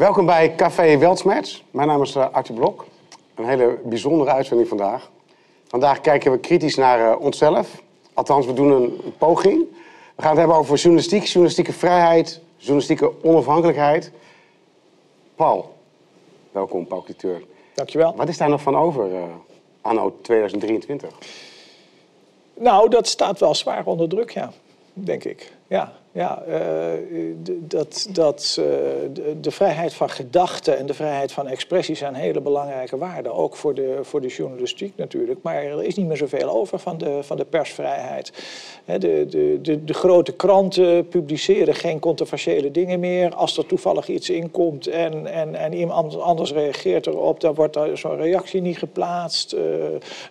[0.00, 1.64] Welkom bij Café Weltsmerts.
[1.70, 2.86] Mijn naam is uh, Arthur Blok.
[3.34, 5.10] Een hele bijzondere uitzending vandaag.
[5.66, 7.82] Vandaag kijken we kritisch naar uh, onszelf.
[8.14, 9.66] Althans, we doen een poging.
[10.14, 14.12] We gaan het hebben over journalistiek, journalistieke vrijheid, journalistieke onafhankelijkheid.
[15.34, 15.74] Paul,
[16.52, 17.42] welkom, Paul Cliteur.
[17.74, 18.16] Dankjewel.
[18.16, 19.22] Wat is daar nog van over, uh,
[19.80, 21.10] anno 2023?
[22.54, 24.52] Nou, dat staat wel zwaar onder druk, ja,
[24.92, 25.52] denk ik.
[25.66, 26.56] Ja, ja, uh,
[27.58, 28.66] dat, dat, uh,
[29.40, 33.34] de, vrijheid van gedachten en de vrijheid van expressie zijn hele belangrijke waarden.
[33.34, 35.38] Ook voor de, voor de journalistiek natuurlijk.
[35.42, 38.32] Maar er is niet meer zoveel over van de, van de persvrijheid.
[38.84, 43.34] He, de, de, de, de, grote kranten publiceren geen controversiële dingen meer.
[43.34, 47.98] Als er toevallig iets inkomt en, en, en iemand anders reageert erop, dan wordt er
[47.98, 49.52] zo'n reactie niet geplaatst.
[49.52, 49.60] Uh,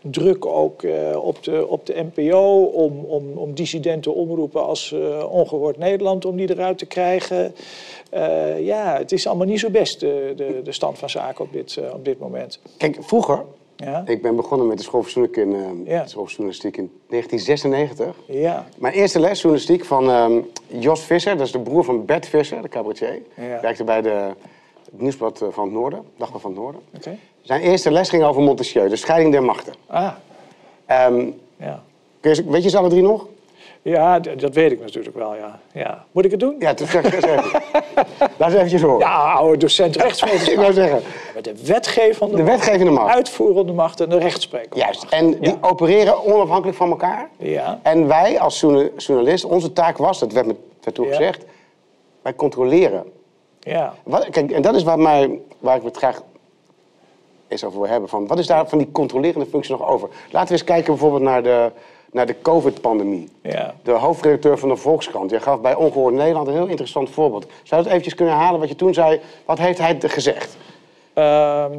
[0.01, 0.83] druk ook
[1.21, 4.95] op, de, op de NPO om, om, om dissidente omroepen als
[5.29, 7.53] ongehoord Nederland om die eruit te krijgen.
[8.13, 11.53] Uh, ja, het is allemaal niet zo best, de, de, de stand van zaken op
[11.53, 12.59] dit, uh, op dit moment.
[12.77, 13.43] Kijk, vroeger,
[13.75, 14.03] ja?
[14.05, 16.07] ik ben begonnen met de school van in, uh, ja.
[16.07, 18.15] school van journalistiek in 1996.
[18.25, 18.67] Ja.
[18.77, 22.61] Mijn eerste les journalistiek van um, Jos Visser, dat is de broer van Bert Visser,
[22.61, 23.21] de cabaretier.
[23.35, 23.61] Ja.
[23.61, 24.09] Werkte bij de,
[24.91, 26.81] het Nieuwsblad van het Noorden, Dagblad van het Noorden.
[26.97, 27.17] Okay.
[27.41, 29.73] Zijn eerste les ging over Montesquieu, de scheiding der machten.
[29.87, 30.13] Ah.
[31.07, 31.83] Um, ja.
[32.21, 33.27] Weet je ze alle drie nog?
[33.81, 35.59] Ja, dat weet ik natuurlijk wel, ja.
[35.73, 36.05] ja.
[36.11, 36.55] Moet ik het doen?
[36.59, 37.61] Ja, zeg eens even.
[38.37, 38.99] Laat eens eventjes horen.
[38.99, 40.53] Ja, oude docent rechtswetenschap.
[40.53, 41.01] ik wou zeggen.
[41.35, 43.15] Met de wetgevende De wetgevende macht.
[43.15, 45.13] uitvoerende macht en de rechtssprekende Juist, macht.
[45.13, 45.57] en die Ja.
[45.61, 47.29] opereren onafhankelijk van elkaar.
[47.37, 47.79] Ja.
[47.83, 50.47] En wij als journa- journalist, onze taak was, dat werd,
[50.93, 51.15] toen Ja.
[51.15, 51.45] gezegd,
[52.21, 53.03] wij controleren.
[53.59, 53.93] Ja.
[54.03, 56.21] Wat, kijk, en dat is waar, mij, waar ik het graag
[57.47, 58.09] eens over wil hebben.
[58.09, 60.09] Van, wat is daar van die controlerende functie nog over?
[60.31, 61.71] Laten we eens kijken bijvoorbeeld naar de,
[62.11, 63.29] naar de COVID-pandemie.
[63.41, 63.73] Ja.
[63.83, 67.45] De hoofdredacteur van de Volkskrant, jij gaf bij Ongehoord Nederland een heel interessant voorbeeld.
[67.45, 69.19] Zou je dat eventjes kunnen herhalen wat je toen zei?
[69.45, 70.57] Wat heeft hij gezegd?
[71.13, 71.71] Ehm,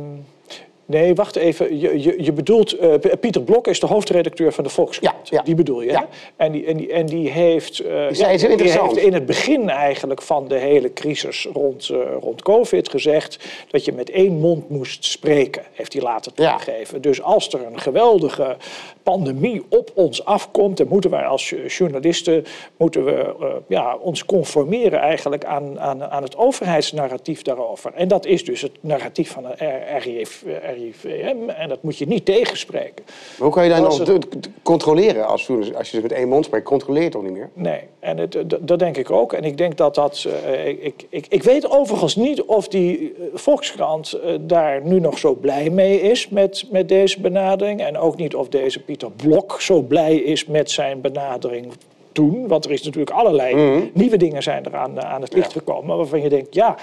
[0.91, 1.79] nee, wacht even.
[1.79, 5.29] Je, je, je bedoelt, eh, Pieter Blok is de hoofdredacteur van de Volkskrant.
[5.29, 5.43] Ja, ja.
[5.43, 6.05] Die bedoel je, hè?
[6.37, 7.79] En, die, en, die, en die heeft...
[7.79, 12.89] eh, Die heeft in het begin eigenlijk van de hele crisis rond, eh, rond COVID
[12.89, 13.39] gezegd...
[13.71, 17.03] dat je met één mond moest spreken, heeft hij later toegegeven.
[17.03, 18.57] Dus als er een geweldige
[19.03, 20.77] pandemie op ons afkomt...
[20.77, 22.45] dan moeten wij als journalisten
[22.77, 23.35] moeten we,
[23.69, 27.93] ja, ons conformeren eigenlijk aan, aan, aan het overheidsnarratief daarover.
[27.95, 29.55] En dat is dus het narratief van de
[29.99, 30.43] RIV,
[30.85, 33.05] RIVM en dat moet je niet tegenspreken.
[33.07, 34.07] Maar hoe kan je nog het-
[34.43, 35.49] de- controleren als?
[35.77, 37.51] Als je dus met één mond spreekt, controleer je toch niet meer?
[37.55, 39.33] Nee, en het, d- dat denk ik ook.
[39.33, 40.27] En ik denk dat dat.
[40.45, 45.19] eh, ik, ik, ik weet overigens niet of die eh, Volkskrant eh, daar nu nog
[45.19, 47.81] zo blij mee is met, met deze benadering.
[47.81, 51.73] En ook niet of deze Pieter Blok zo blij is met zijn benadering
[52.13, 52.49] toen.
[52.49, 53.55] Want er is natuurlijk allerlei
[53.95, 55.59] nieuwe dingen zijn er aan, aan het licht Ja.
[55.59, 55.97] gekomen.
[55.97, 56.75] Waarvan je denkt, ja.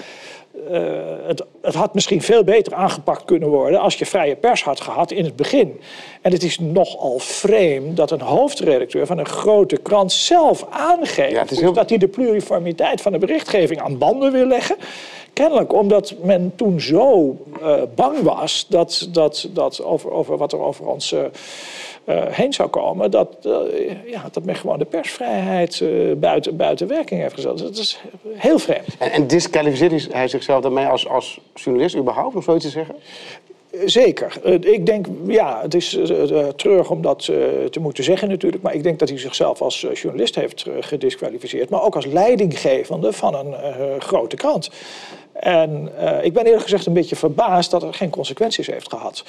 [0.70, 0.80] eh,
[1.26, 5.10] het, het had misschien veel beter aangepakt kunnen worden als je vrije pers had gehad
[5.10, 5.80] in het begin.
[6.22, 11.44] En het is nogal vreemd dat een hoofdredacteur van een grote krant zelf aangeeft Ja,
[11.48, 14.76] heel- dat hij de pluriformiteit van de berichtgeving aan banden wil leggen.
[15.38, 20.60] Kennelijk omdat men toen zo eh, bang was dat, dat, dat over, over wat er
[20.60, 21.24] over ons eh,
[22.04, 23.28] eh, heen zou komen, dat,
[24.06, 25.82] ja, dat men gewoon de persvrijheid
[26.16, 27.58] buiten, buiten werking heeft gezet.
[27.58, 28.96] Dat is heel vreemd.
[28.98, 32.94] En, en disqualificeert hij zichzelf daarmee als, als journalist überhaupt, om zoiets te zeggen?
[33.84, 34.40] Zeker.
[34.66, 35.98] Ik denk, ja, het is
[36.56, 37.24] treurig om dat
[37.70, 38.62] te moeten zeggen natuurlijk.
[38.62, 41.70] Maar ik denk dat hij zichzelf als journalist heeft gedisqualificeerd.
[41.70, 43.54] Maar ook als leidinggevende van een
[44.00, 44.70] grote krant.
[45.38, 49.24] En eh, ik ben eerlijk gezegd een beetje verbaasd dat het geen consequenties heeft gehad.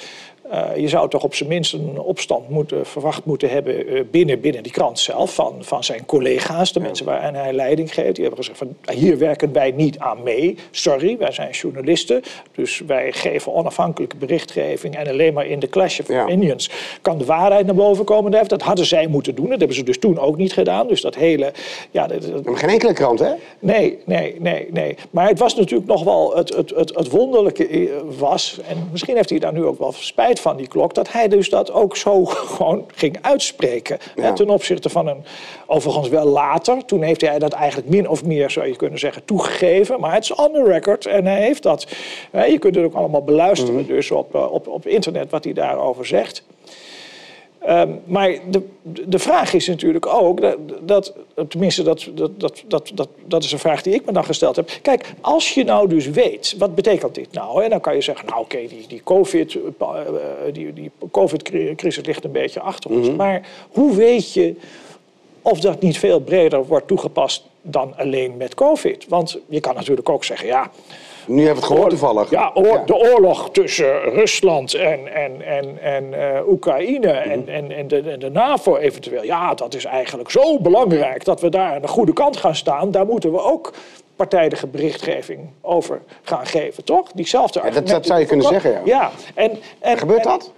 [0.50, 4.40] Eh, je zou toch op zijn minst een opstand moeten, verwacht moeten hebben eh, binnen,
[4.40, 5.34] binnen die krant zelf.
[5.34, 8.14] Van, van zijn collega's, de mensen waaraan hij leiding geeft.
[8.14, 10.56] Die hebben gezegd van hier werken wij niet aan mee.
[10.70, 12.22] Sorry, wij zijn journalisten.
[12.54, 14.96] Dus wij geven onafhankelijke berichtgeving.
[14.96, 16.22] En alleen maar in de clash of Ja.
[16.22, 16.70] opinions
[17.02, 18.48] kan de waarheid naar boven komen.
[18.48, 19.48] Dat hadden zij moeten doen.
[19.48, 20.86] Dat hebben ze dus toen ook niet gedaan.
[20.86, 21.52] Dus dat hele...
[21.90, 23.32] Ja, dat, geen enkele krant, hè?
[23.58, 24.96] Nee, nee, nee, nee.
[25.10, 29.30] Maar het was natuurlijk nog wel het, het, het, het wonderlijke was, en misschien heeft
[29.30, 32.24] hij daar nu ook wel spijt van, die klok, dat hij dus dat ook zo
[32.54, 33.98] gewoon ging uitspreken.
[34.16, 34.22] Ja.
[34.22, 35.24] Hè, ten opzichte van een,
[35.66, 39.24] overigens wel later, toen heeft hij dat eigenlijk min of meer, zou je kunnen zeggen,
[39.24, 40.00] toegegeven.
[40.00, 41.86] Maar het is on the record en hij heeft dat.
[42.30, 45.52] Hè, je kunt het ook allemaal beluisteren dus op, eh, op, op internet wat hij
[45.52, 46.44] daarover zegt.
[47.60, 51.14] Ehm, maar de, de vraag is natuurlijk ook, dat, dat,
[51.48, 54.56] tenminste dat, dat, dat, dat, dat, dat is een vraag die ik me dan gesteld
[54.56, 54.70] heb.
[54.82, 57.64] Kijk, als je nou dus weet, wat betekent dit nou?
[57.64, 59.88] En dan kan je zeggen, nou oké, die, die COVID, eh,
[60.52, 63.10] die, die COVID-crisis ligt een beetje achter ons.
[63.10, 64.54] Maar hoe weet je
[65.42, 69.06] of dat niet veel breder wordt toegepast dan alleen met COVID?
[69.08, 70.70] Want je kan natuurlijk ook zeggen, ja,
[71.30, 72.30] Nu hebben we het gehoord toevallig.
[72.30, 77.88] Ja, oor- de oorlog tussen Rusland en, en, en, en eh, Oekraïne en, en, en,
[77.88, 79.22] de, en de NAVO eventueel.
[79.24, 82.90] Ja, dat is eigenlijk zo belangrijk dat we daar aan de goede kant gaan staan.
[82.90, 83.72] Daar moeten we ook
[84.16, 87.12] partijdige berichtgeving over gaan geven, toch?
[87.14, 88.80] Diezelfde dat- dat zou je kunnen zeggen, ja.
[88.84, 89.50] Ja, en,
[89.80, 90.52] en, Gebeurt en- dat?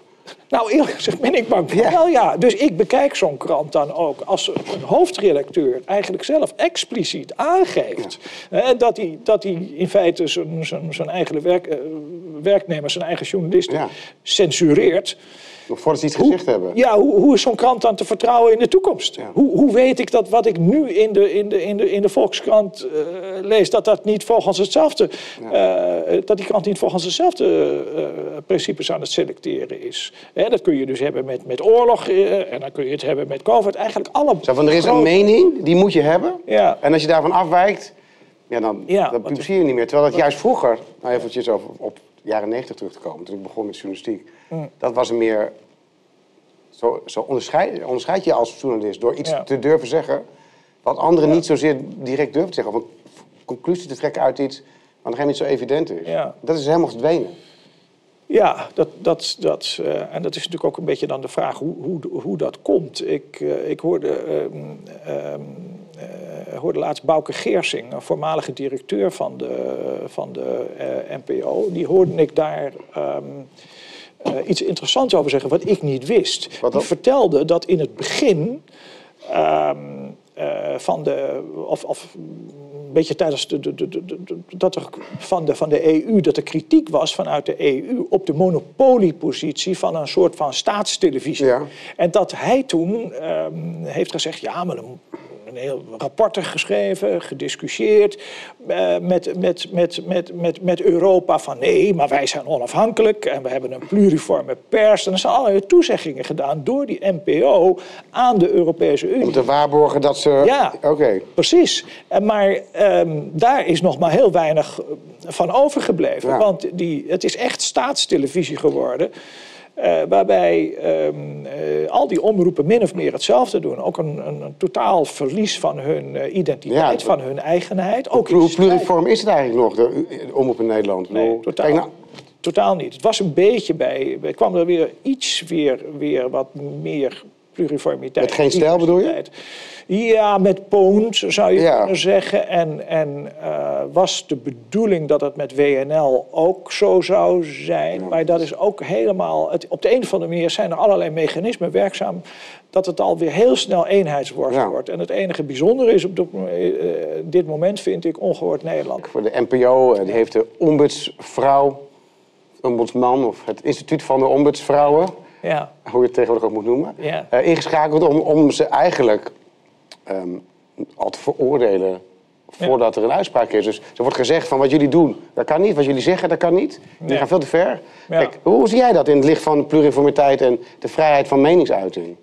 [0.48, 1.90] Nou, eerlijk gezegd ben ik bang Ja.
[1.90, 2.36] wel, ja.
[2.36, 8.18] Dus ik bekijk zo'n krant dan ook als een hoofdredacteur eigenlijk zelf expliciet aangeeft...
[8.50, 11.78] hè, dat, hij, dat hij in feite zijn, zijn, zijn eigen werk, eh,
[12.42, 13.88] werknemer, zijn eigen journalisten Ja.
[14.22, 15.16] censureert...
[15.76, 16.70] Voordat ze iets gezegd hebben.
[16.74, 19.14] Ja, hoe, hoe is zo'n krant dan te vertrouwen in de toekomst?
[19.14, 19.30] Ja.
[19.32, 22.02] Hoe, hoe weet ik dat wat ik nu in de, in de, in de, in
[22.02, 23.00] de Volkskrant eh,
[23.42, 25.10] lees, dat dat niet volgens hetzelfde,
[25.52, 27.44] eh, dat die krant niet volgens dezelfde
[27.96, 28.04] eh,
[28.46, 30.12] principes aan het selecteren is?
[30.32, 33.02] Hè, dat kun je dus hebben met, met oorlog eh, en dan kun je het
[33.02, 33.74] hebben met COVID.
[33.74, 34.34] Eigenlijk alle.
[34.42, 36.34] Zo van, er is een mening, die moet je hebben.
[36.46, 36.78] Ja.
[36.80, 37.92] En als je daarvan afwijkt,
[38.46, 39.86] ja, dan, Ja, dan publiceer je niet meer.
[39.86, 43.42] Terwijl dat juist vroeger, nou eventjes over, op jaren negentig terug te komen, toen ik
[43.42, 44.70] begon met journalistiek, Mm.
[44.78, 45.52] dat was er meer,
[46.70, 49.42] zo, zo onderscheid, onderscheid je als journalist door iets Ja.
[49.42, 50.24] te durven zeggen,
[50.82, 52.74] wat anderen niet zozeer direct durven te zeggen.
[52.74, 52.88] Of een
[53.44, 54.62] conclusie te trekken uit iets,
[55.02, 56.06] wat nog niet zo evident is.
[56.06, 56.34] Ja.
[56.40, 57.30] Dat is helemaal verdwenen.
[58.26, 61.58] Ja, dat, dat, dat, eh, en dat is natuurlijk ook een beetje dan de vraag
[61.58, 63.08] hoe, hoe, hoe dat komt.
[63.08, 64.74] Ik, eh, ik hoorde, ehm,
[65.04, 65.40] ehm,
[65.98, 71.68] eh, hoorde laatst Bouke Geersing, een voormalige directeur van de, van de eh, NPO.
[71.72, 73.24] Die hoorde ik daar ehm,
[74.22, 76.60] eh, iets interessants over zeggen, wat ik niet wist.
[76.60, 78.62] Wat Die vertelde dat in het begin
[79.30, 79.76] ehm,
[80.34, 84.88] eh, van de, of, of een beetje tijdens de, de, de, de- de- dat er
[85.18, 89.78] van de, van de EU, dat er kritiek was vanuit de EU op de monopoliepositie
[89.78, 91.46] van een soort van staatstelevisie.
[91.46, 91.62] Ja.
[91.96, 95.00] En dat hij toen ehm, heeft gezegd, ja, maar dan
[95.52, 98.22] een heel rapporten geschreven, gediscussieerd
[98.66, 103.42] eh, met, met, met, met, met, met Europa van nee, maar wij zijn onafhankelijk en
[103.42, 105.06] we hebben een pluriforme pers.
[105.06, 107.78] En er zijn allerlei toezeggingen gedaan door die NPO
[108.10, 109.26] aan de Europese Unie.
[109.26, 110.42] Om te waarborgen dat ze...
[110.44, 110.72] Ja.
[110.82, 111.20] Oké.
[111.34, 111.84] Precies.
[112.08, 114.84] En Maar ehm, daar is nog maar heel weinig eh,
[115.32, 116.28] van overgebleven.
[116.28, 116.38] Ja.
[116.38, 119.12] Want die, het is echt staatstelevisie geworden.
[119.82, 123.76] Eh, waarbij ehm, eh, al die omroepen min of meer hetzelfde doen.
[123.76, 127.06] Ook een, een, een totaal verlies van hun eh, identiteit, Ja.
[127.06, 128.10] van hun eigenheid.
[128.10, 131.10] Ook Hoe pluriform is het eigenlijk nog, de, de omroep in Nederland?
[131.10, 131.90] Nee, bedoel, totaal, kijk nou-
[132.40, 132.92] totaal niet.
[132.92, 134.18] Het was een beetje bij.
[134.22, 136.46] Er kwam er weer iets weer, weer wat
[136.82, 138.26] meer pluriformiteit.
[138.26, 139.22] Met geen stijl bedoel je?
[139.96, 141.76] Ja, met poont zou je Ja.
[141.78, 142.48] kunnen zeggen.
[142.48, 148.08] En, en eh, was de bedoeling dat het met WNL ook zo zou zijn.
[148.08, 149.50] Maar dat is ook helemaal.
[149.50, 152.20] Het, op de een of andere manier zijn er allerlei mechanismen werkzaam.
[152.70, 154.68] dat het alweer heel snel eenheidsworst Ja.
[154.68, 154.88] wordt.
[154.88, 156.88] En het enige bijzondere is op dit, eh,
[157.22, 159.06] dit moment, vind ik, ongehoord Nederland.
[159.06, 159.92] voor de NPO.
[159.94, 161.80] eh, Die heeft de ombudsvrouw,
[162.60, 165.08] ombudsman of het instituut van de ombudsvrouwen,
[165.42, 165.72] Ja.
[165.90, 166.94] hoe je het tegenwoordig ook moet noemen,
[167.30, 169.30] eh, ingeschakeld om, om ze eigenlijk
[170.14, 170.38] ehm,
[170.94, 172.00] al te veroordelen
[172.48, 173.64] voordat er een uitspraak is.
[173.64, 175.74] Dus er wordt gezegd van wat jullie doen, dat kan niet.
[175.74, 176.80] Wat jullie zeggen, dat kan niet.
[177.00, 177.80] Jullie gaan veel te ver.
[178.08, 178.18] Ja.
[178.18, 182.16] Kijk, hoe zie jij dat in het licht van pluriformiteit en de vrijheid van meningsuiting?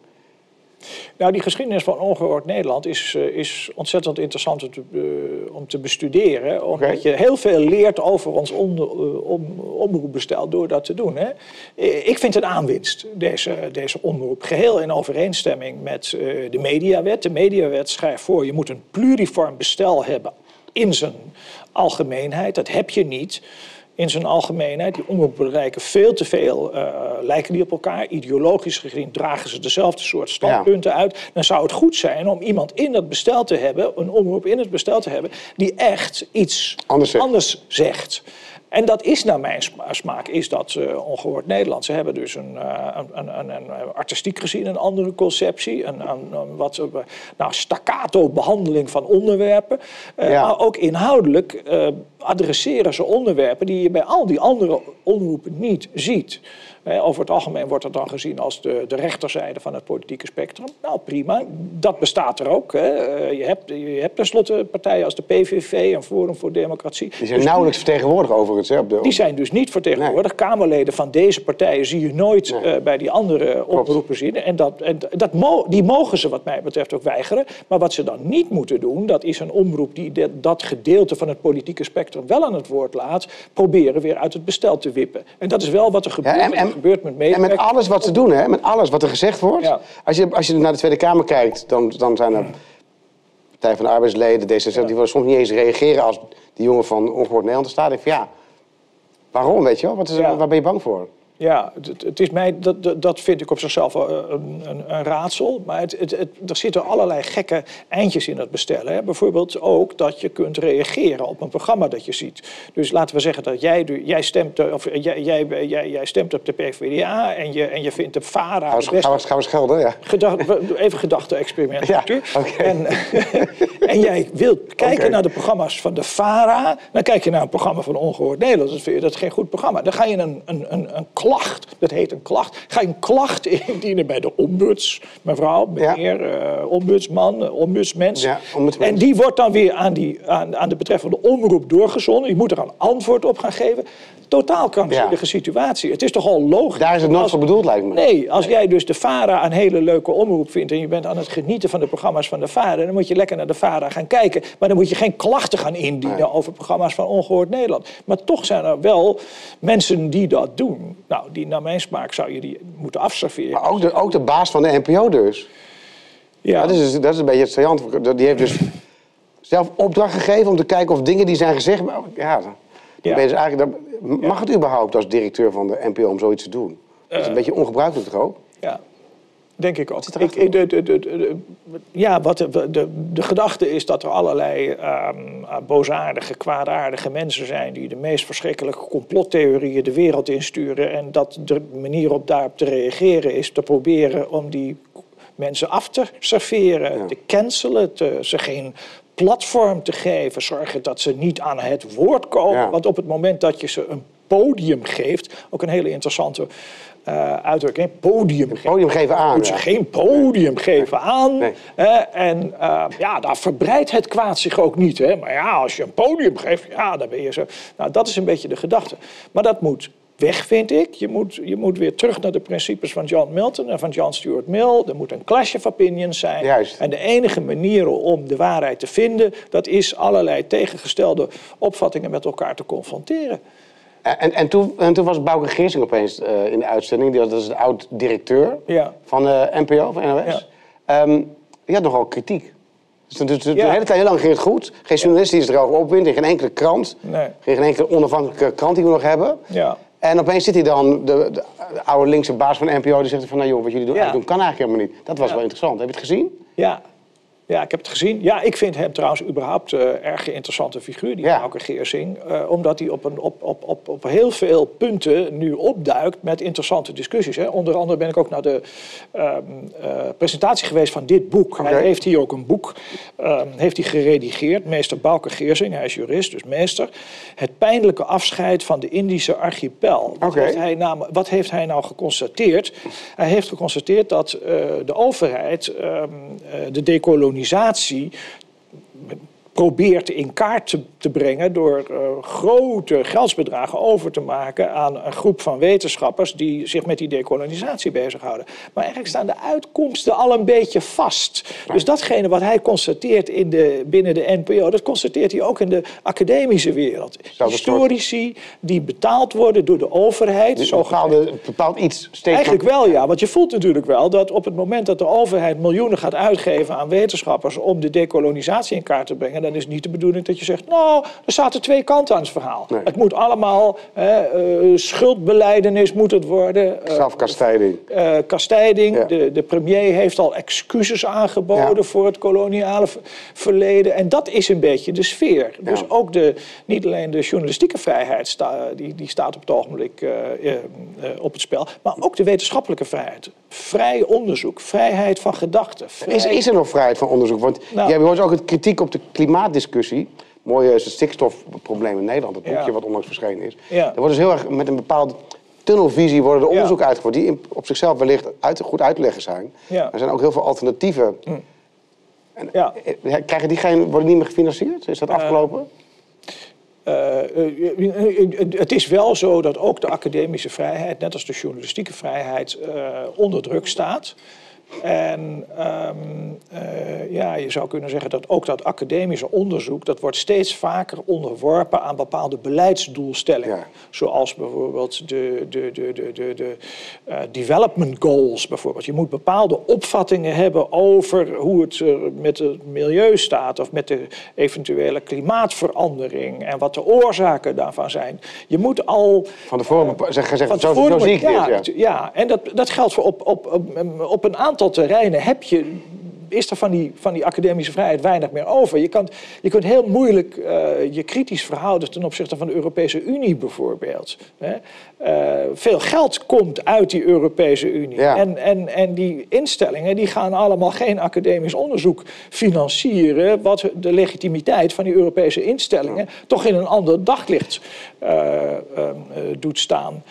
[1.17, 5.68] Nou, die geschiedenis van ongehoord Nederland is, eh, is ontzettend interessant om te, eh, om
[5.68, 6.68] te bestuderen.
[6.68, 11.15] Omdat je heel veel leert over ons onder, eh, om, omroepbestel door dat te doen.
[11.15, 11.30] Hè.
[12.06, 14.44] Ik vind het een aanwinst, deze, deze omroep.
[14.44, 16.09] Geheel in overeenstemming met
[16.49, 17.23] de mediawet.
[17.23, 20.33] De mediawet schrijft voor, je moet een pluriform bestel hebben
[20.73, 21.13] in zijn
[21.71, 22.56] algemeenheid.
[22.56, 23.42] Dat heb je niet
[23.99, 24.95] in zijn algemeenheid.
[24.95, 28.07] Die omroepen lijken veel te veel, eh, lijken die op elkaar.
[28.07, 31.29] Ideologisch gezien dragen ze dezelfde soort standpunten uit.
[31.33, 34.57] Dan zou het goed zijn om iemand in dat bestel te hebben, een omroep in
[34.57, 37.23] het bestel te hebben, die echt iets Anders zegt.
[37.23, 38.23] anders zegt.
[38.69, 41.85] En dat is naar mijn sma- smaak is dat eh, ongehoord Nederland.
[41.85, 45.85] Ze hebben dus een, eh, een, een, artistiek gezien een andere conceptie.
[45.85, 46.85] Een, wat eh,
[47.38, 49.80] nou, staccato behandeling van onderwerpen.
[50.18, 50.45] Ja.
[50.45, 51.64] Maar ook inhoudelijk
[52.18, 56.40] adresseren ze onderwerpen die je bij al die andere omroepen niet ziet.
[57.02, 60.68] Over het algemeen wordt dat dan gezien als de, de rechterzijde van het politieke spectrum.
[60.81, 61.44] Nou, prima.
[61.80, 62.74] Dat bestaat er ook.
[62.74, 62.80] Hè.
[62.90, 67.09] Eh, je, hebt, je hebt tenslotte partijen als de PVV en Forum voor Democratie.
[67.18, 68.69] Die zijn Dus nauwelijks vertegenwoordigd overigens.
[68.69, 70.36] Hè, op de, die zijn dus niet vertegenwoordigd.
[70.36, 72.62] Kamerleden van deze partijen zie je nooit Nee.
[72.74, 74.36] eh, bij die andere oproepen zien.
[74.36, 77.45] En, dat, en dat mo- die mogen ze wat mij betreft ook weigeren.
[77.68, 81.16] Maar wat ze dan niet moeten doen, dat is een omroep die de- dat gedeelte
[81.16, 84.92] van het politieke spectrum wel aan het woord laat, proberen weer uit het bestel te
[84.92, 85.21] wippen.
[85.38, 86.36] En dat is wel wat er gebeurt.
[86.36, 88.48] Ja, en, dat gebeurt met en met alles wat ze doen, hè?
[88.48, 89.66] met alles wat er gezegd wordt.
[89.66, 89.80] Ja.
[90.04, 92.45] Als, je, als je naar de Tweede Kamer kijkt, dan, dan zijn er
[93.52, 96.19] Partij van de Arbeidsleden, D66, die willen soms niet eens reageren als
[96.54, 97.92] die jongen van Ongehoord Nederland er staat.
[97.92, 98.30] Ik van, ja,
[99.31, 99.95] Waarom, weet je wel?
[99.95, 100.18] Wat is.
[100.18, 101.07] Waar ben je bang voor?
[101.39, 105.03] Ja, het, het is mij, dat, dat- vind ik op zichzelf wel een, een, een
[105.03, 105.63] raadsel.
[105.65, 106.11] Maar het, het,
[106.47, 108.93] er zitten allerlei gekke eindjes in het bestellen.
[108.93, 109.03] Hè.
[109.03, 112.49] Bijvoorbeeld ook dat je kunt reageren op een programma dat je ziet.
[112.73, 116.33] Dus laten we zeggen dat jij, jij, stemt, eh, of jij, jij, jij, jij stemt
[116.33, 118.69] op de PvdA en je, en je vindt de VARA...
[118.69, 119.79] Gaan we, gaan we, gaan we schelden?
[119.79, 119.95] Ja.
[120.01, 121.87] Gedacht, even gedachte-experiment.
[121.87, 122.03] Ja.
[122.57, 122.87] En,
[124.06, 126.77] en jij wilt kijken naar de programma's van de VARA.
[126.91, 128.69] Dan kijk je naar een programma van Ongehoord Nederland.
[128.69, 129.81] Dan vind je dat geen goed programma.
[129.81, 132.57] Dan ga je een, een, een, een klacht, dat heet een klacht.
[132.68, 135.91] Ga je een klacht indienen bij de ombuds, mevrouw, Ja.
[135.95, 138.21] meneer, eh, ombudsman, eh, ombudsmens.
[138.21, 138.91] Ja, ombudsmens.
[138.91, 142.27] En die wordt dan weer aan, die, aan, aan de betreffende omroep doorgezonden.
[142.27, 143.85] Die moet er een antwoord op gaan geven.
[144.30, 145.92] Totaal krankzinnige situatie.
[145.92, 146.80] Het is toch al logisch.
[146.80, 147.94] Daar is het nooit voor bedoeld, lijkt me.
[147.94, 150.71] Nee, als jij dus de VARA een hele leuke omroep vindt...
[150.71, 152.86] en je bent aan het genieten van de programma's van de VARA...
[152.86, 154.42] dan moet je lekker naar de VARA gaan kijken.
[154.59, 156.31] Maar dan moet je geen klachten gaan indienen Nee.
[156.31, 157.90] over programma's van Ongehoord Nederland.
[158.06, 159.19] Maar toch zijn er wel
[159.59, 160.98] mensen die dat doen.
[161.07, 163.52] Nou, die naar mijn smaak zou je die moeten afserveren.
[163.52, 165.48] Maar ook de, ook de baas van de NPO dus.
[166.42, 168.18] ja, Dat, is, dus- dat is een beetje het saillant.
[168.18, 168.57] Die heeft dus
[169.42, 171.83] zelf opdracht gegeven om te kijken of dingen die zijn gezegd...
[171.83, 172.42] maar Ja,
[173.01, 173.13] dan Ja.
[173.13, 176.44] ben je dus eigenlijk, dan- mag het überhaupt als directeur van de NPO om zoiets
[176.44, 176.68] te doen?
[177.07, 177.19] Dat Eh.
[177.19, 178.37] is een beetje ongebruikelijk toch ook?
[178.59, 178.79] Ja,
[179.56, 180.03] denk ik ook.
[180.19, 181.35] Ik, de, de, de,
[181.91, 182.87] ja, wat de,
[183.21, 185.18] gedachte is dat er allerlei ehm,
[185.68, 187.73] boosaardige, kwaadaardige mensen zijn...
[187.73, 190.91] die de meest verschrikkelijke complottheorieën de wereld insturen...
[190.91, 194.75] en dat de manier om daarop te reageren is te proberen om die
[195.35, 197.06] mensen af te serveren, Ja.
[197.06, 198.75] te cancelen, te, ze geen
[199.23, 202.59] platform te geven, zorgen dat ze niet aan het woord komen.
[202.59, 202.69] Ja.
[202.69, 206.47] Want op het moment dat je ze een podium geeft, ook een hele interessante
[207.04, 208.69] eh uitdrukking, podium geven.
[208.69, 209.35] Podium geven aan.
[209.35, 209.59] Moet ze ja.
[209.59, 211.38] geen podium geven aan.
[211.38, 211.54] Nee.
[211.76, 214.97] hè, en eh, ja, daar verbreidt het kwaad zich ook niet.
[214.97, 215.16] Hè.
[215.16, 217.45] Maar ja, als je een podium geeft, ja, dan ben je zo.
[217.76, 218.95] Nou, dat is een beetje de gedachte.
[219.31, 220.94] Maar dat moet weg, vind ik.
[220.94, 224.11] Je moet, je moet weer terug naar de principes van John Milton en van John
[224.11, 224.83] Stuart Mill.
[224.88, 226.45] Er moet een clash of opinions zijn.
[226.45, 226.80] Juist.
[226.80, 232.26] En de enige manier om de waarheid te vinden, dat is allerlei tegengestelde opvattingen met
[232.26, 233.40] elkaar te confronteren.
[234.02, 237.11] En, en, toen, en toen was Bouke Geersing opeens eh, in de uitzending.
[237.11, 238.94] Die was, dat is de oud-directeur Ja.
[239.04, 240.23] van de NPO, van NOS.
[240.26, 241.02] Ja.
[241.02, 241.21] Ehm,
[241.66, 242.54] die had nogal kritiek.
[243.07, 243.66] Dus, dus, dus Ja.
[243.66, 244.71] de hele tijd heel lang ging het goed.
[244.83, 246.07] Geen journalist die zich erover opwint.
[246.07, 246.95] In geen enkele krant.
[247.02, 247.28] Nee.
[247.40, 249.38] Geen enkele onafhankelijke krant die we nog hebben.
[249.47, 249.78] Ja.
[249.99, 253.09] En opeens zit hij dan, de, de, de oude linkse baas van de NPO, die
[253.09, 253.37] zegt van...
[253.37, 254.11] nou joh, wat jullie doen, Ja.
[254.11, 255.06] doen kan eigenlijk helemaal niet.
[255.06, 255.33] Dat was Ja.
[255.33, 255.79] wel interessant.
[255.79, 256.45] Heb je het gezien?
[256.56, 256.81] Ja.
[257.49, 258.21] Ja, ik heb het gezien.
[258.21, 261.49] Ja, ik vind hem trouwens überhaupt een erg interessante figuur, die Ja.
[261.53, 262.18] Geersing.
[262.18, 266.41] eh, omdat hij op, een, op, op, op, op heel veel punten nu opduikt met
[266.41, 267.35] interessante discussies.
[267.35, 267.47] Hè.
[267.47, 268.61] Onder andere ben ik ook naar de
[269.11, 269.41] ehm,
[269.81, 271.57] eh, presentatie geweest van dit boek.
[271.57, 272.75] Hij heeft hier ook een boek
[273.15, 274.65] ehm, heeft hij geredigeerd.
[274.65, 276.89] Meester Bouke Geersing, hij is jurist, dus meester.
[277.35, 280.15] Het pijnlijke afscheid van de Indische archipel.
[280.19, 282.73] Wat, heeft, hij nou, wat heeft hij nou geconstateerd?
[283.15, 284.37] Hij heeft geconstateerd dat
[284.85, 286.09] de overheid ehm,
[286.51, 286.83] eh, de
[287.39, 288.11] dekolonisatie
[289.59, 295.11] probeert in kaart te, te brengen door eh, grote geldsbedragen over te maken aan een
[295.11, 298.45] groep van wetenschappers die zich met die dekolonisatie bezighouden.
[298.73, 301.54] Maar eigenlijk staan de uitkomsten al een beetje vast.
[301.73, 305.69] Dus datgene wat hij constateert in de, binnen de NPO, dat constateert hij ook in
[305.69, 307.18] de academische wereld.
[307.37, 312.07] Historici die betaald worden door de overheid, Een zo bepaalde, bepaald iets.
[312.11, 313.07] Steeds Eigenlijk wel, ja.
[313.07, 316.75] Want je voelt natuurlijk wel dat op het moment dat de overheid miljoenen gaat uitgeven
[316.75, 320.25] aan wetenschappers om de dekolonisatie in kaart te brengen, dan is het niet de bedoeling
[320.25, 322.65] dat je zegt, nou, er zaten twee kanten aan het verhaal.
[322.69, 322.81] Nee.
[322.83, 326.85] Het moet allemaal, hè, eh, schuldbeleidenis moet het worden.
[326.85, 327.77] eh, Zelfkastijding.
[327.87, 328.95] eh, kastijding.
[328.97, 329.03] Ja.
[329.06, 331.83] De, de premier heeft al excuses aangeboden Ja.
[331.83, 332.87] voor het koloniale
[333.33, 333.94] verleden.
[333.95, 335.56] En dat is een beetje de sfeer.
[335.59, 336.33] Dus ook de,
[336.65, 341.09] niet alleen de journalistieke vrijheid sta, die, die staat op het ogenblik eh, eh, eh,
[341.21, 343.29] op het spel, maar ook de wetenschappelijke vrijheid.
[343.49, 345.85] Vrij onderzoek, vrijheid van gedachten.
[345.85, 347.39] Is, vrij- is er nog vrijheid van onderzoek?
[347.39, 347.89] Want Nou.
[347.89, 348.99] jij hoort ook het kritiek op de
[349.33, 350.07] klimaatdiscussie.
[350.44, 353.57] Mooi is het stikstofprobleem in Nederland, het boekje wat onlangs verschenen is.
[353.69, 355.14] Daar wordt dus heel erg met een bepaalde
[355.64, 356.52] tunnelvisie worden er Ja.
[356.54, 357.14] onderzoeken uitgevoerd...
[357.14, 359.54] die op zichzelf wellicht uit, goed uit te leggen zijn.
[359.68, 361.18] Er zijn ook heel veel alternatieven.
[362.33, 362.74] En, Ja.
[363.04, 364.88] eh, Krijgen die geen, worden die niet meer gefinancierd?
[364.88, 365.68] Is dat afgelopen?
[366.83, 371.33] Eh, eh, eh, het is wel zo dat ook de academische vrijheid, net als de
[371.33, 374.16] journalistieke vrijheid, eh, onder druk staat.
[374.83, 375.95] En ehm,
[376.52, 379.85] eh, ja, je zou kunnen zeggen dat ook dat academische onderzoek...
[379.85, 383.57] dat wordt steeds vaker onderworpen aan bepaalde beleidsdoelstellingen.
[383.57, 383.68] Ja.
[383.90, 386.57] Zoals bijvoorbeeld de, de, de, de, de, de
[387.04, 388.47] eh, development goals.
[388.47, 388.85] Bijvoorbeeld.
[388.85, 393.59] Je moet bepaalde opvattingen hebben over hoe het eh, met het milieu staat...
[393.59, 398.19] of met de eventuele klimaatverandering en wat de oorzaken daarvan zijn.
[398.47, 399.28] Je moet al...
[399.47, 401.66] Van tevoren bepa- zeg, gezegd, Van zo, zo zie ik ja, dit.
[401.66, 401.73] Ja.
[401.76, 405.78] ja, en dat, dat geldt voor op, op, op, op een aantal terreinen heb je,
[406.28, 408.78] is er van die, van die academische vrijheid weinig meer over.
[408.80, 409.09] Je, kan,
[409.42, 414.18] je kunt heel moeilijk eh, je kritisch verhouden ten opzichte van de Europese Unie bijvoorbeeld.
[414.37, 414.56] Hè.
[414.99, 417.97] Eh, veel geld komt uit die Europese Unie.
[417.97, 418.18] Ja.
[418.18, 423.41] En, en, en die instellingen die gaan allemaal geen academisch onderzoek financieren...
[423.41, 427.61] wat de legitimiteit van die Europese instellingen toch in een ander daglicht
[427.99, 428.59] eh, eh,
[429.39, 430.03] doet staan.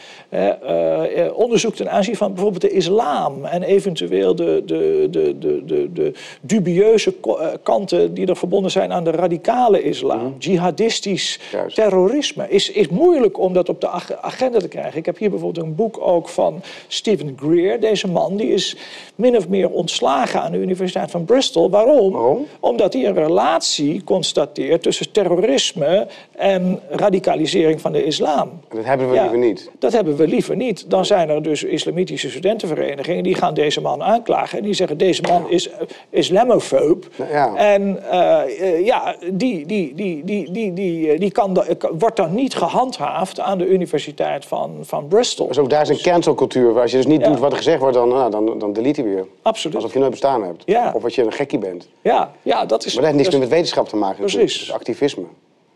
[1.35, 6.13] Onderzoek ten aanzien van bijvoorbeeld de islam en eventueel de, de, de, de, de, de
[6.41, 7.15] dubieuze
[7.63, 10.37] kanten die er verbonden zijn aan de radicale islam.
[10.39, 11.41] Jihadistisch
[11.75, 12.47] terrorisme.
[12.49, 14.77] Is, is moeilijk om dat op de ag- agenda te krijgen.
[14.95, 17.81] Ik heb hier bijvoorbeeld een boek ook van Stephen Greer.
[17.81, 18.77] Deze man die is
[19.15, 21.71] min of meer ontslagen aan de Universiteit van Bristol.
[21.71, 22.13] Waarom?
[22.13, 22.47] Waarom?
[22.61, 26.07] Omdat hij een relatie constateert tussen terrorisme
[26.37, 28.51] en radicalisering van de islam.
[28.69, 29.71] Dat hebben we Ja, liever niet.
[29.79, 30.91] Dat hebben we liever niet.
[30.91, 34.59] Dan zijn er dus islamitische studentenverenigingen die gaan deze man aanklagen.
[34.59, 35.69] En die zeggen deze man is
[36.11, 37.07] islamofoob.
[37.31, 37.57] Ja.
[37.57, 41.65] En eh, ja, die, die, die, die, die, die, die kan,
[41.99, 45.47] wordt dan niet gehandhaafd aan de Universiteit van, van Bristol.
[45.47, 46.81] Dus ook daar is een cancelcultuur.
[46.81, 47.29] Als je dus niet Ja.
[47.29, 49.27] doet wat er gezegd wordt, dan, nou, dan, dan delete je weer.
[49.43, 49.77] Absoluut.
[49.77, 50.63] Alsof je nooit bestaan hebt.
[50.67, 50.93] Ja.
[50.95, 51.89] Of dat je een gekkie bent.
[52.03, 52.95] Ja, ja, dat is.
[52.95, 54.17] Maar dat heeft niks meer met wetenschap te maken.
[54.19, 54.53] Precies.
[54.53, 55.25] Het is activisme.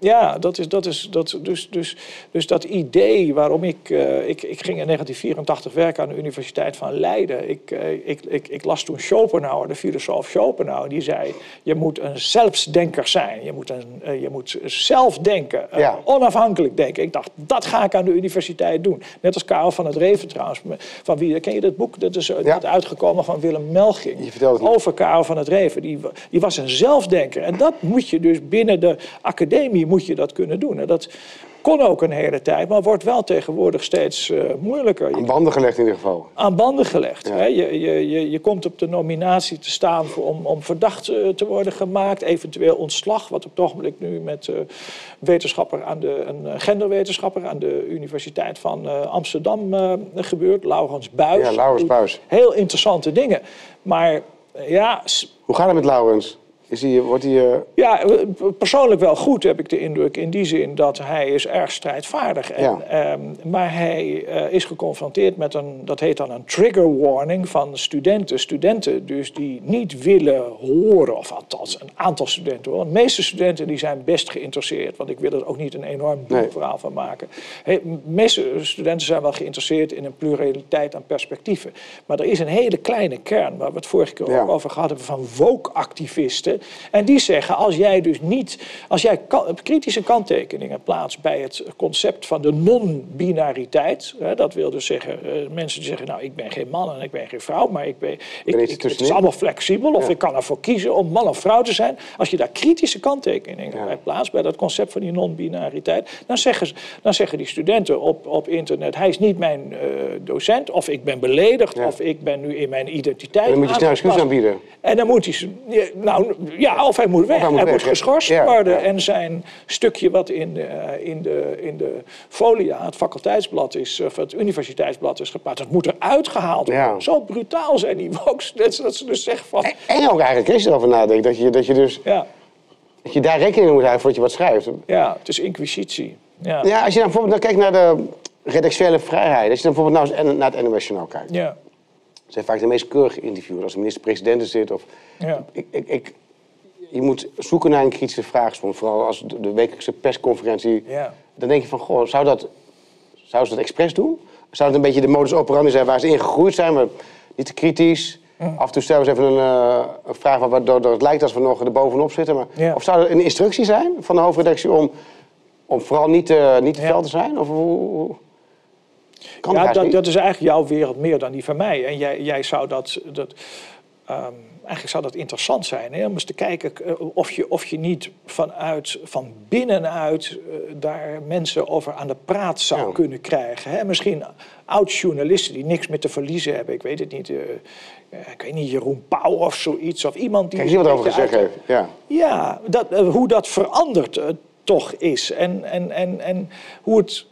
[0.02, 1.96] Ja, dat is, dat is, dat, dus, dus,
[2.30, 4.42] dus dat idee waarom ik, eh, ik...
[4.42, 7.48] Ik ging in 1984 werken aan de Universiteit van Leiden.
[7.50, 10.88] Ik, eh, ik, ik, ik las toen Schopenhauer, de filosoof Schopenhauer.
[10.88, 13.44] Die zei, je moet een zelfsdenker zijn.
[13.44, 15.98] Je moet, een, eh, je moet zelf denken, Ja.
[16.04, 17.02] onafhankelijk denken.
[17.02, 19.02] Ik dacht, dat ga ik aan de universiteit doen.
[19.20, 20.60] Net als Karel van het Reven trouwens.
[21.02, 22.00] Van wie, ken je dat boek?
[22.00, 22.62] Dat is Ja.
[22.62, 24.18] uitgekomen van Willem Melging.
[24.60, 25.82] Over Karel van het Reven.
[25.82, 25.98] Die,
[26.30, 27.42] die was een zelfdenker.
[27.42, 30.78] En dat moet je dus binnen de academie moet je dat kunnen doen.
[30.78, 31.08] En dat
[31.60, 35.14] kon ook een hele tijd, maar wordt wel tegenwoordig steeds eh, moeilijker.
[35.14, 36.26] Aan banden gelegd in ieder geval.
[36.34, 37.28] aan banden gelegd.
[37.28, 37.34] Ja.
[37.34, 37.44] Hè?
[37.44, 41.28] Je, je, je, je komt op de nominatie te staan voor, om, om verdacht eh,
[41.28, 42.22] te worden gemaakt.
[42.22, 44.54] Eventueel ontslag, wat op het ogenblik nu met eh,
[45.18, 49.74] wetenschapper aan de, een genderwetenschapper aan de Universiteit van Amsterdam
[50.14, 50.64] gebeurt.
[50.64, 51.48] Laurens Buis.
[51.48, 52.20] Ja, Laurens Buis.
[52.26, 53.40] Heel interessante dingen.
[53.82, 54.20] Maar
[54.66, 55.02] ja,
[55.44, 56.38] Hoe gaat het met Laurens?
[56.72, 58.26] Is hij, wordt hij, eh, ja, eh,
[58.58, 60.16] persoonlijk wel goed heb ik de indruk.
[60.16, 62.50] In die zin dat hij is erg strijdvaardig.
[62.52, 62.80] En, Ja.
[62.88, 67.78] ehm, maar hij eh, is geconfronteerd met een, dat heet dan een trigger warning van
[67.78, 68.38] studenten.
[68.38, 72.84] Studenten dus die niet willen horen, of althans een aantal studenten hoor.
[72.84, 74.96] De meeste studenten die zijn best geïnteresseerd.
[74.96, 76.50] Want ik wil er ook niet een enorm Nee.
[76.50, 77.28] verhaal van maken.
[77.64, 81.72] He, de meeste studenten zijn wel geïnteresseerd in een pluraliteit aan perspectieven.
[82.06, 84.42] Maar er is een hele kleine kern, waar we het vorige keer Ja.
[84.42, 86.60] ook over gehad hebben, van woke-activisten.
[86.90, 89.20] En die zeggen, als jij dus niet, als jij
[89.62, 94.14] kritische kanttekeningen plaatst bij het concept van de non-binariteit.
[94.34, 97.10] Dat wil dus zeggen, eh, mensen die zeggen, nou ik ben geen man en ik
[97.10, 99.92] ben geen vrouw, maar ik ben, ik, ik, het is allemaal flexibel.
[99.92, 101.98] Of ik kan ervoor kiezen om man of vrouw te zijn.
[102.16, 103.84] Als je daar kritische kanttekeningen Ja.
[103.84, 108.00] bij plaatst, bij dat concept van die non-binariteit, dan zeggen, ze- dan zeggen die studenten
[108.00, 109.78] op, op internet, hij is niet mijn eh,
[110.20, 111.86] docent, of ik ben beledigd, Ja.
[111.86, 113.44] of ik ben nu in mijn identiteit.
[113.44, 114.56] En dan moet je snel excuus aanbieden.
[114.80, 117.40] En dan moet hij, nou, ja, of hij moet weg.
[117.40, 117.88] hij moet weg, ja.
[117.88, 118.72] geschorst Ja, worden.
[118.72, 118.78] ja.
[118.78, 124.16] En zijn stukje wat in, eh, in, de, in de folia, het faculteitsblad is, of
[124.16, 126.84] het universiteitsblad is geplaatst, dat moet eruit gehaald worden.
[126.84, 127.00] Ja.
[127.00, 129.64] Zo brutaal zijn die wokes, dat ze- dus zeggen van...
[129.86, 132.26] En ook eigenlijk, je erover nadenkt, dat je, dat je dus Ja,
[133.02, 134.68] dat je daar rekening mee moet houden voordat je wat schrijft.
[134.86, 136.16] ja, het is inquisitie.
[136.38, 136.62] Ja.
[136.64, 138.04] Ja, als je dan bijvoorbeeld dan kijkt naar de
[138.44, 139.50] redactionele vrijheid.
[139.50, 141.34] Als je dan bijvoorbeeld nou eens naar het NOS Journaal kijkt.
[141.34, 141.56] Ja.
[142.26, 143.62] Zijn vaak de meest keurige interviews.
[143.62, 144.70] Als de minister-president er zit.
[144.70, 144.82] Of,
[145.18, 145.44] Ja.
[145.52, 146.12] ik, ik, ik,
[146.92, 148.54] je moet zoeken naar een kritische vraag.
[148.54, 148.76] soms.
[148.76, 150.84] Vooral als de, de wekelijkse persconferentie.
[150.86, 151.14] Ja.
[151.34, 152.48] Dan denk je van, goh, zou dat,
[153.24, 154.20] zou ze dat expres doen?
[154.50, 156.74] Zou het een beetje de modus operandi zijn waar ze in gegroeid zijn?
[156.74, 156.86] Maar
[157.34, 158.20] niet te kritisch.
[158.56, 161.42] Af en toe stellen ze even een, eh, een vraag waardoor het lijkt alsof we
[161.42, 162.34] nog er bovenop zitten.
[162.34, 162.74] Maar, Ja.
[162.74, 164.90] Of zou er een instructie zijn van de hoofdredactie om,
[165.66, 166.86] om vooral niet, te niet te Ja.
[166.86, 167.38] fel te zijn?
[167.38, 168.14] Of hoe,
[169.40, 171.84] kan Ja, dat, dat is eigenlijk jouw wereld meer dan die van mij.
[171.84, 173.00] En jij, jij zou dat.
[173.12, 173.34] dat
[174.06, 177.64] ehm, eigenlijk zou dat interessant zijn hè, om eens te kijken eh, of je, of
[177.64, 182.92] je niet vanuit, van binnenuit eh, daar mensen over aan de praat zou Ja.
[182.92, 183.70] kunnen krijgen.
[183.70, 183.84] Hè.
[183.84, 184.24] Misschien
[184.64, 186.74] oud-journalisten die niks meer te verliezen hebben.
[186.74, 187.30] Ik weet het niet.
[187.30, 187.36] eh,
[188.32, 190.04] ik weet niet, Jeroen Pauw of zoiets.
[190.04, 190.60] Of iemand die.
[190.60, 191.56] Kijk wat een over beetje gezegd heeft.
[191.66, 191.88] Ja.
[192.06, 194.28] ja, dat, hoe dat veranderd eh,
[194.64, 195.30] toch is.
[195.30, 196.50] En, en, en, en
[196.82, 197.26] hoe het,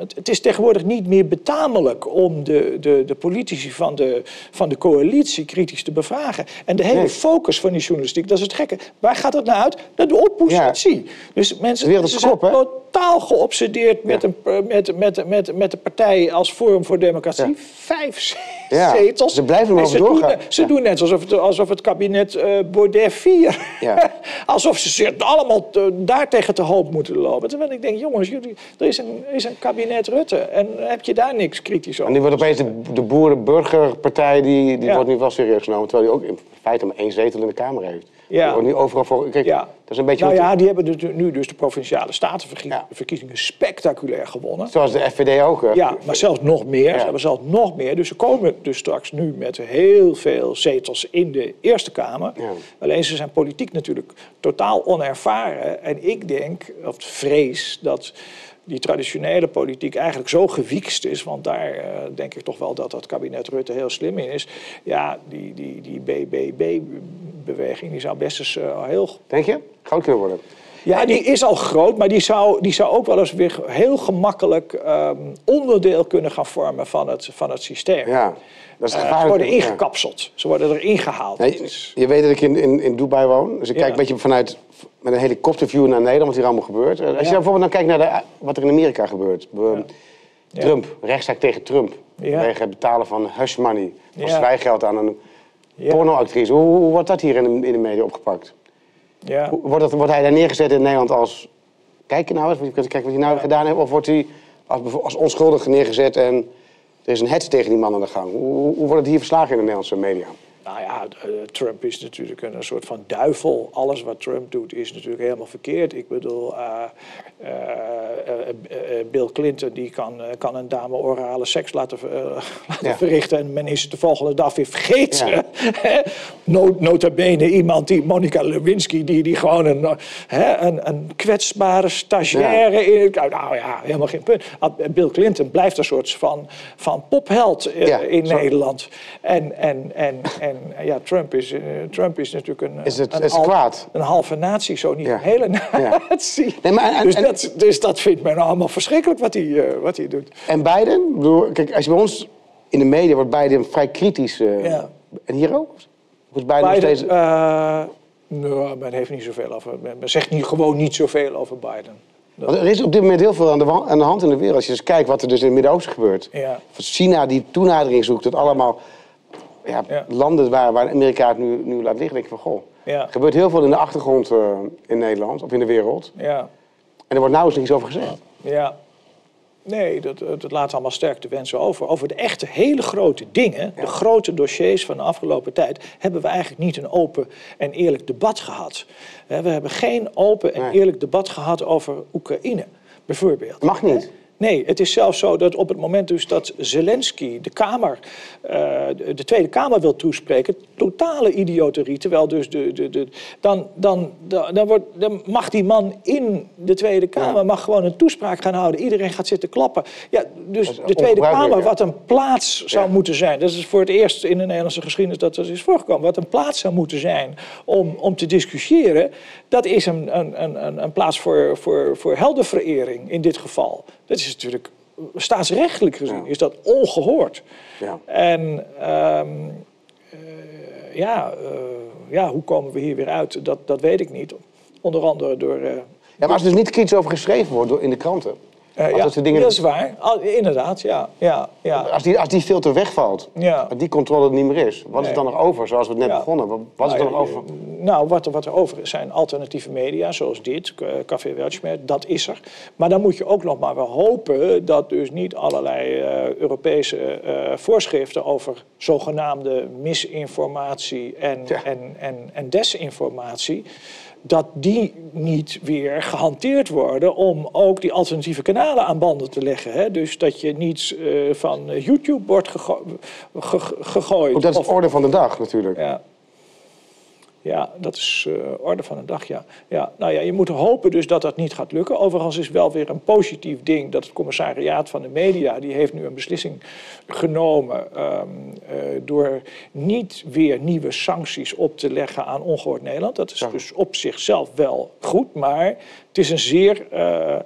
[0.00, 0.14] het.
[0.14, 4.78] Het is tegenwoordig niet meer betamelijk om de, de, de politici van de, van de
[4.78, 6.44] coalitie kritisch te bevragen.
[6.64, 7.08] En de hele Nee.
[7.08, 8.78] focus van die journalistiek, dat is het gekke.
[8.98, 9.76] Waar gaat het nou uit?
[9.96, 11.06] Naar de oppositie.
[11.34, 14.34] Dus mensen De wereld is ze zijn totaal geobsedeerd met, een,
[14.68, 17.44] met, met, met, met de partij als Forum voor Democratie.
[17.46, 17.52] Ja.
[17.74, 18.36] Vijf
[18.96, 19.34] zetels.
[19.34, 20.38] ze blijven En maar over doen, doorgaan.
[20.48, 23.58] Ze doen net alsof het, alsof het kabinet eh Baudet 4.
[23.80, 24.12] Ja.
[24.46, 27.48] alsof ze zich allemaal te- daartegen te hoop moeten lopen.
[27.48, 30.36] Terwijl ik denk, jongens, jullie, er is een, er is een kabinet Rutte.
[30.36, 32.14] En heb je daar niks kritisch En over?
[32.14, 34.94] nu wordt opeens de, de Boeren-Burgerpartij, die, die Ja.
[34.94, 35.88] wordt nu wel serieus genomen.
[35.88, 38.06] Terwijl die ook in feite maar één zetel in de Kamer heeft.
[38.28, 38.52] Ja.
[38.52, 39.28] Wordt nu overal voor...
[39.28, 39.58] Kijk, Ja.
[39.58, 40.24] dat is een beetje...
[40.24, 43.40] nou ja, die hebben dus nu dus de provinciale statenverkiezingen Ja.
[43.40, 44.68] spectaculair gewonnen.
[44.68, 45.62] Zoals de FVD ook.
[45.62, 45.70] hè.
[45.72, 46.84] Ja, maar zelfs nog meer.
[46.84, 46.96] Ja.
[46.96, 47.96] Ze hebben zelfs nog meer.
[47.96, 52.32] Dus ze komen dus straks nu met heel veel zetels in de Eerste Kamer.
[52.36, 52.50] Ja.
[52.78, 55.82] Alleen ze zijn politiek natuurlijk totaal onervaren.
[55.82, 58.12] En ik denk, of vrees, dat
[58.64, 61.22] die traditionele politiek eigenlijk zo gewiekst is.
[61.22, 64.46] Want daar eh, denk ik toch wel dat dat kabinet Rutte heel slim in is.
[64.82, 69.58] Ja, die, die, die BBB-beweging die zou best eens eh, heel Denk je?
[69.82, 70.40] Groot kunnen worden.
[70.82, 73.96] ja, die is al groot, maar die zou, die zou ook wel eens weer heel
[73.96, 78.08] gemakkelijk ehm, onderdeel kunnen gaan vormen van het, van het systeem.
[78.08, 78.34] Ja.
[78.78, 79.52] Dat is Eh, ze worden Ja.
[79.52, 81.38] ingekapseld, ze worden erin gehaald.
[81.38, 81.62] Nee,
[81.94, 83.58] je weet dat ik in, in, in Dubai woon.
[83.58, 83.80] Dus ik Ja.
[83.80, 84.56] kijk een beetje vanuit
[85.00, 87.00] met een helikopterview naar Nederland, wat hier allemaal gebeurt.
[87.00, 87.30] Eh, Als je Ja.
[87.30, 89.48] bijvoorbeeld dan kijkt naar de, wat er in Amerika gebeurt.
[90.52, 91.94] Trump, rechtszaak tegen Trump.
[92.20, 93.92] Vanwege het betalen van hush money.
[94.16, 94.36] Van Ja.
[94.36, 95.18] zwijgeld aan een
[95.88, 96.52] pornoactrice.
[96.52, 98.54] Hoe, hoe wordt dat hier in de, in de media opgepakt?
[99.62, 101.48] Wordt, dat, wordt hij daar neergezet in Nederland als...
[102.06, 103.78] Kijk je nou eens, kijk wat hij nou gedaan heeft.
[103.78, 104.26] Of wordt hij
[104.66, 106.50] als, als onschuldig neergezet en
[107.04, 108.30] er is een hets tegen die man aan de gang.
[108.32, 110.26] Hoe, hoe wordt het hier verslagen in de Nederlandse media?
[110.64, 113.68] Nou ja, eh, Trump is natuurlijk een, soort van duivel.
[113.72, 115.94] Alles wat Trump doet is natuurlijk helemaal verkeerd.
[115.94, 116.82] Ik bedoel, eh,
[117.38, 121.98] eh, Bill Clinton die kan, kan een dame orale seks laten,
[122.68, 122.96] laten Ja.
[122.96, 123.38] verrichten...
[123.38, 125.28] en men is het de volgende dag weer vergeten.
[125.28, 125.44] Ja.
[126.78, 129.04] Nota bene iemand die, Monica Lewinsky...
[129.04, 129.96] die, die gewoon een,
[130.26, 132.84] hè, een, een kwetsbare stagiaire...
[132.94, 134.44] In, het- nou ja, helemaal geen punt.
[134.90, 138.22] Bill Clinton blijft een soort van, van popheld Ja, in.
[138.22, 138.88] Nederland.
[139.20, 143.22] En, en, en, en ja, Trump is, eh, Trump is natuurlijk een, Is het- een,
[143.22, 143.88] is het kwaad?
[143.92, 145.12] een halve natie, zo niet Ja.
[145.12, 146.00] een hele Ja.
[146.08, 146.54] natie.
[146.62, 149.76] Nee, maar en- dus, en- dat, dus dat vindt men allemaal verschrikkelijk wat hij, eh,
[149.82, 150.28] wat hij doet.
[150.46, 151.12] En Biden?
[151.14, 152.28] Bedoel, kijk, als je bij ons
[152.68, 154.40] in de media wordt Biden vrij kritisch.
[154.40, 154.88] eh, Ja.
[155.24, 155.70] En hier ook?
[156.32, 157.12] Of is Biden, nog Biden, steeds...
[157.12, 157.82] eh,
[158.26, 159.72] nou, men heeft niet zoveel over.
[159.82, 162.08] Men, zegt niet, gewoon niet zoveel over Biden.
[162.34, 164.36] Want er is op dit moment heel veel aan de, aan de hand in de
[164.36, 164.56] wereld.
[164.56, 166.28] Als je dus kijkt wat er dus in het Midden-Oosten gebeurt.
[166.32, 166.60] Ja.
[166.76, 168.78] China die toenadering zoekt tot allemaal
[169.70, 170.04] ja, Ja.
[170.08, 172.12] landen waar, waar Amerika het nu, nu laat liggen.
[172.12, 173.02] denk ik van, goh, Ja.
[173.02, 176.12] er gebeurt heel veel in de achtergrond eh, in Nederland of in de wereld.
[176.16, 176.48] Ja, En
[177.08, 178.16] er wordt nauwelijks niks over gezegd.
[178.40, 178.76] ja.
[179.62, 181.88] Nee, dat, dat laat allemaal sterk de wensen over.
[181.88, 186.28] Over de echte hele grote dingen, de grote dossiers van de afgelopen tijd, hebben we
[186.28, 187.28] eigenlijk niet een open
[187.58, 188.86] en eerlijk debat gehad.
[189.26, 190.72] Hè, We hebben geen open en Nee.
[190.72, 192.64] eerlijk debat gehad over Oekraïne,
[193.04, 193.62] bijvoorbeeld.
[193.62, 194.10] Mag niet.
[194.40, 197.98] Nee, het is zelfs zo dat op het moment dus dat Zelensky de Kamer,
[198.40, 203.06] eh, de de Tweede Kamer wil toespreken, totale idioterie, terwijl dus de, de, de,
[203.40, 207.42] dan, dan, dan, dan, wordt, dan mag die man in de Tweede Kamer Ja.
[207.42, 208.80] mag gewoon een toespraak gaan houden.
[208.80, 209.82] Iedereen gaat zitten klappen.
[210.10, 211.64] Ja, dus de Tweede Kamer, ja.
[211.64, 212.92] wat een plaats zou Ja.
[212.92, 216.02] moeten zijn, dat is voor het eerst in de Nederlandse geschiedenis dat dat is voorgekomen,
[216.02, 219.10] wat een plaats zou moeten zijn om, om te discussiëren,
[219.48, 223.84] dat is een, een, een, een- een plaats voor, voor, voor heldenverering in dit geval.
[224.06, 224.70] Dat is natuurlijk,
[225.14, 227.42] staatsrechtelijk gezien, is dat ongehoord.
[227.80, 227.98] Ja.
[228.04, 229.28] En ehm,
[230.10, 231.48] eh, ja, eh,
[232.08, 234.34] ja, hoe komen we hier weer uit, dat, dat weet ik niet.
[234.80, 235.56] Onder andere door...
[235.56, 238.34] eh, Ja, maar als er dus niet kritisch over geschreven wordt door, in de kranten.
[238.74, 239.94] Eh, als ja, dat soort dingen, dat is waar.
[240.20, 241.08] Inderdaad, ja.
[241.18, 241.80] ja, ja.
[241.80, 243.66] als, die, als die filter wegvalt, Ja.
[243.70, 244.84] als die controle er niet meer is.
[244.88, 245.16] Wat is Nee.
[245.18, 246.16] er dan nog over, zoals we het net Ja.
[246.18, 246.46] begonnen?
[246.48, 247.54] Wat, wat is er dan nog Nou, over?
[247.78, 251.78] Nou, wat er, wat er over is zijn alternatieve media, zoals dit, K- Café Weltschmerz,
[251.82, 252.40] dat is er.
[252.76, 256.96] Maar dan moet je ook nog maar wel hopen dat dus niet allerlei eh, Europese
[256.96, 261.64] eh, voorschriften over zogenaamde misinformatie en, Ja.
[261.64, 263.64] en, en, en desinformatie,
[264.22, 269.72] dat die niet weer gehanteerd worden om ook die alternatieve kanalen aan banden te leggen.
[269.72, 269.90] Hè?
[269.90, 272.82] Dus dat je niet eh, van YouTube wordt gego-
[273.38, 274.34] ge- ge- gegooid.
[274.34, 275.76] Ook dat is Of- orde van de dag natuurlijk.
[275.78, 276.02] ja.
[277.42, 279.44] Ja, dat is uh, orde van de dag, ja.
[279.68, 279.92] ja.
[279.98, 281.98] Nou ja, je moet hopen dus dat dat niet gaat lukken.
[281.98, 285.60] Overigens is wel weer een positief ding dat het commissariaat van de media...
[285.60, 286.62] die heeft nu een beslissing
[287.06, 293.16] genomen um, uh, door niet weer nieuwe sancties op te leggen aan Ongehoord Nederland.
[293.16, 293.48] Dat is ja.
[293.48, 295.66] dus op zichzelf wel goed, maar
[296.08, 296.86] het is een zeer...
[296.92, 297.36] Uh,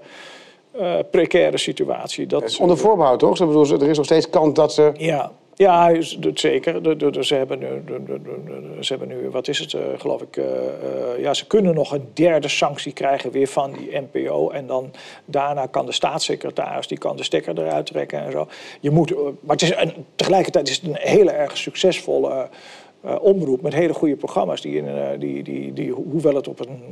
[0.81, 2.27] uh, precaire situatie.
[2.27, 3.39] Dat, onder voorbehoud, toch?
[3.71, 4.93] Er is nog steeds kans dat ze...
[4.97, 6.01] Ja, ja,
[6.35, 7.25] zeker.
[7.25, 7.83] Ze hebben nu,
[8.81, 11.93] ze hebben nu wat is het, uh, geloof ik, uh, uh, ja, ze kunnen nog
[11.93, 14.51] een derde sanctie krijgen weer van die NPO.
[14.51, 14.91] En dan
[15.25, 18.49] daarna kan de staatssecretaris, die kan de stekker eruit trekken en zo.
[18.81, 22.49] Je moet, maar het is een, tegelijkertijd is het een hele erg succesvolle
[23.21, 24.61] omroep met hele goede programma's.
[24.61, 26.83] Die, in, die, die, die, hoewel het op een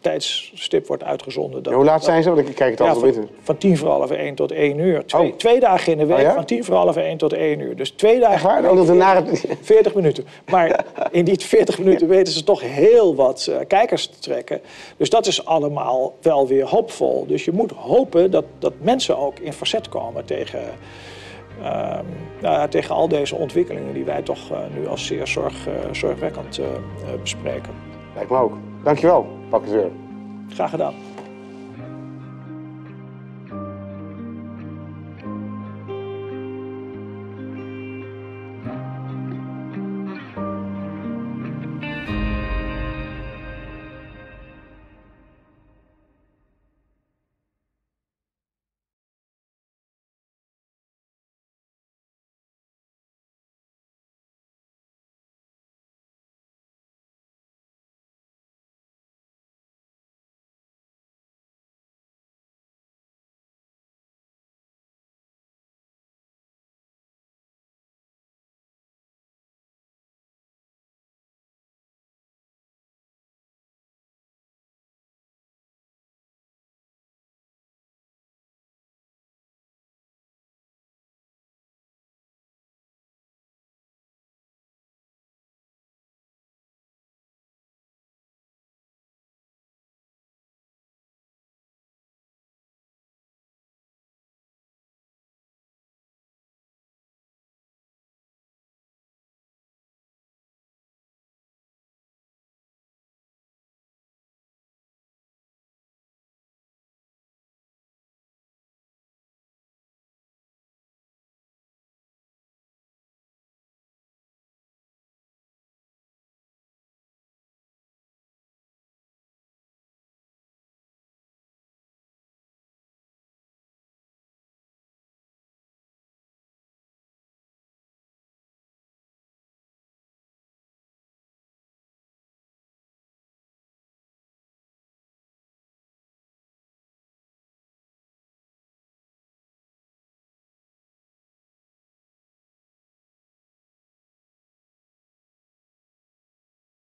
[0.00, 1.62] tijdstip wordt uitgezonden.
[1.62, 2.34] Dat, hoe laat zijn ze?
[2.34, 5.06] Want ik kijk het ja, altijd van, van tien voor half één tot één uur.
[5.06, 5.36] Twee, oh.
[5.36, 6.34] twee dagen in de week, oh, ja?
[6.34, 7.76] van tien voor half één tot één uur.
[7.76, 10.24] Dus twee dagen in de week, 40, 40 minuten.
[10.50, 14.60] Maar in die 40 minuten weten ze toch heel wat uh, kijkers te trekken.
[14.96, 17.26] Dus dat is allemaal wel weer hoopvol.
[17.26, 20.60] Dus je moet hopen dat, dat mensen ook in verzet komen tegen...
[21.60, 21.64] Uh,
[22.40, 25.74] nou ja, tegen al deze ontwikkelingen die wij toch uh, nu als zeer zorg, uh,
[25.92, 26.60] zorgwekkend
[27.22, 27.72] bespreken.
[28.14, 28.52] Lijkt me ook.
[28.82, 29.90] Dankjewel, Pak het weer.
[30.48, 30.94] Graag gedaan.